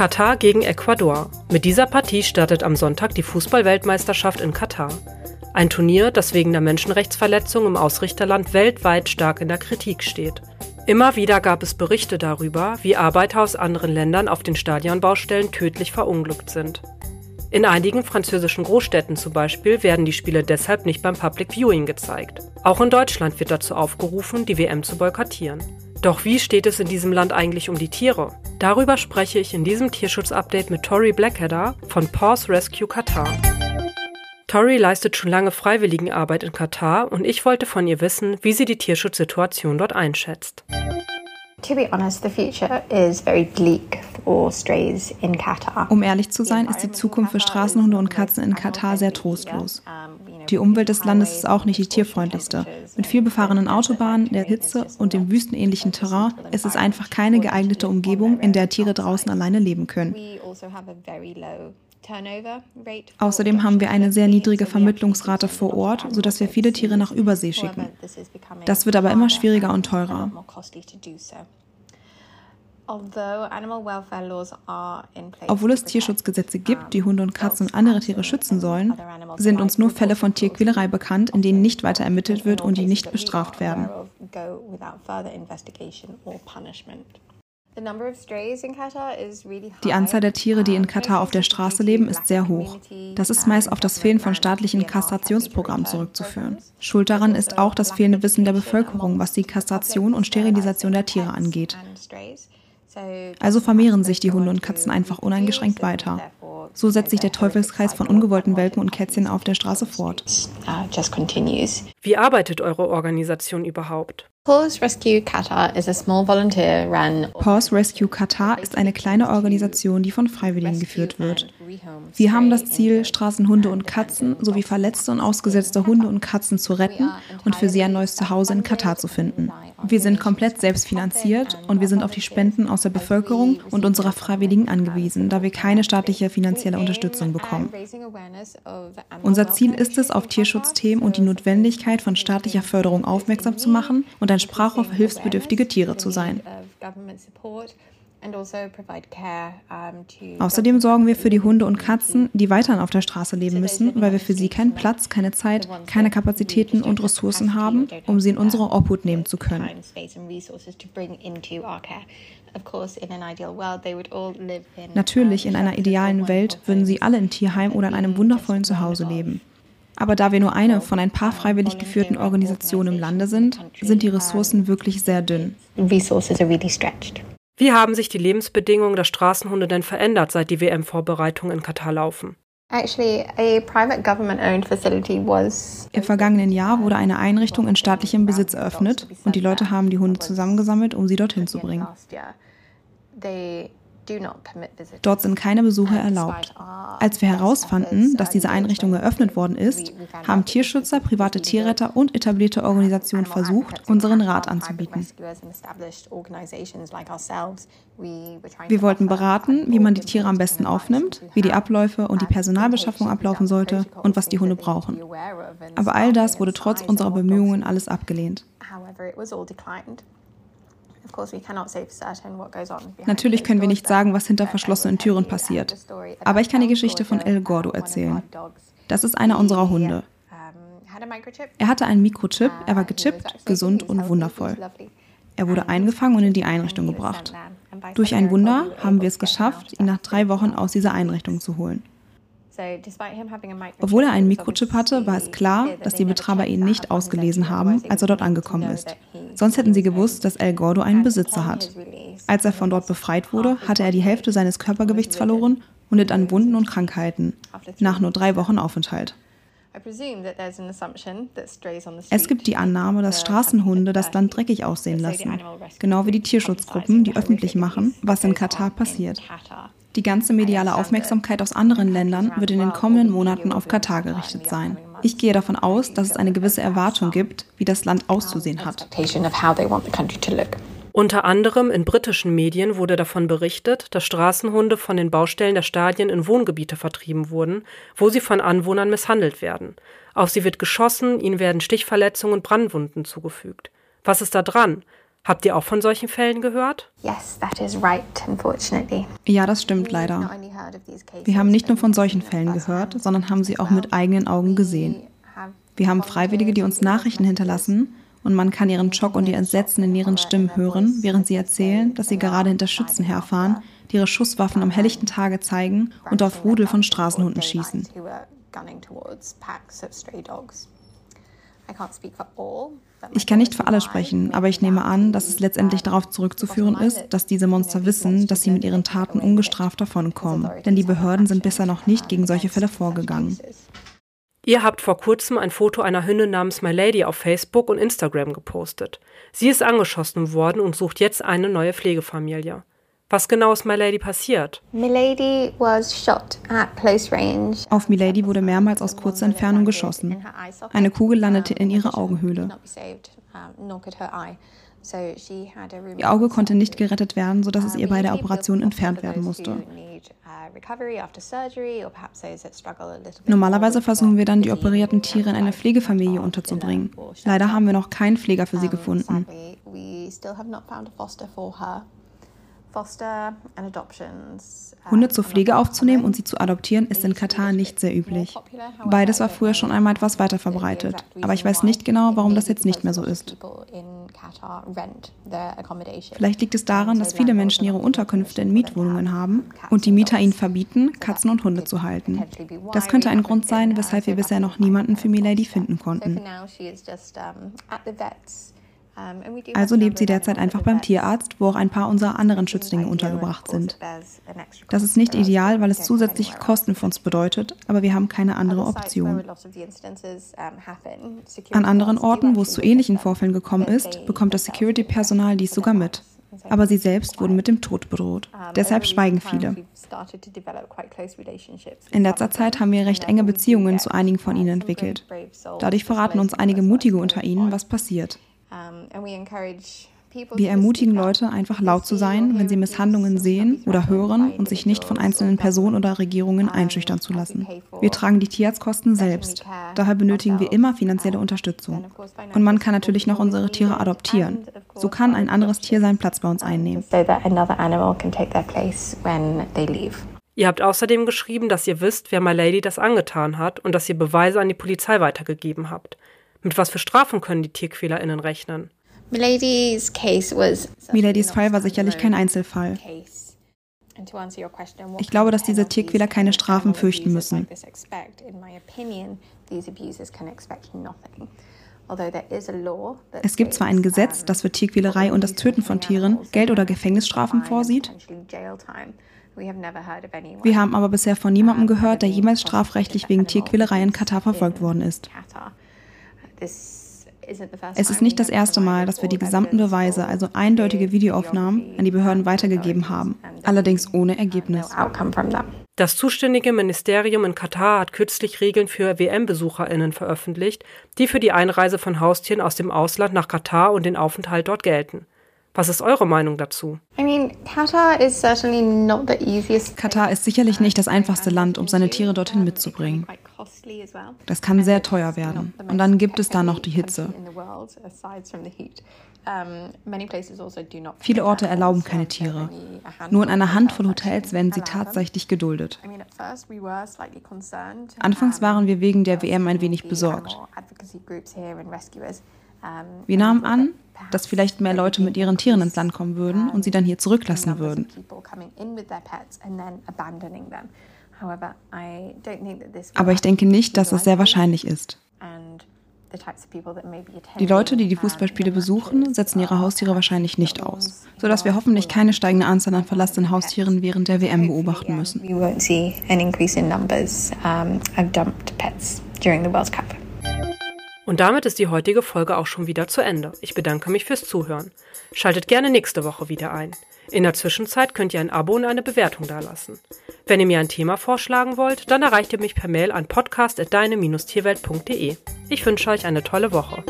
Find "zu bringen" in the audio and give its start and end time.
191.48-191.86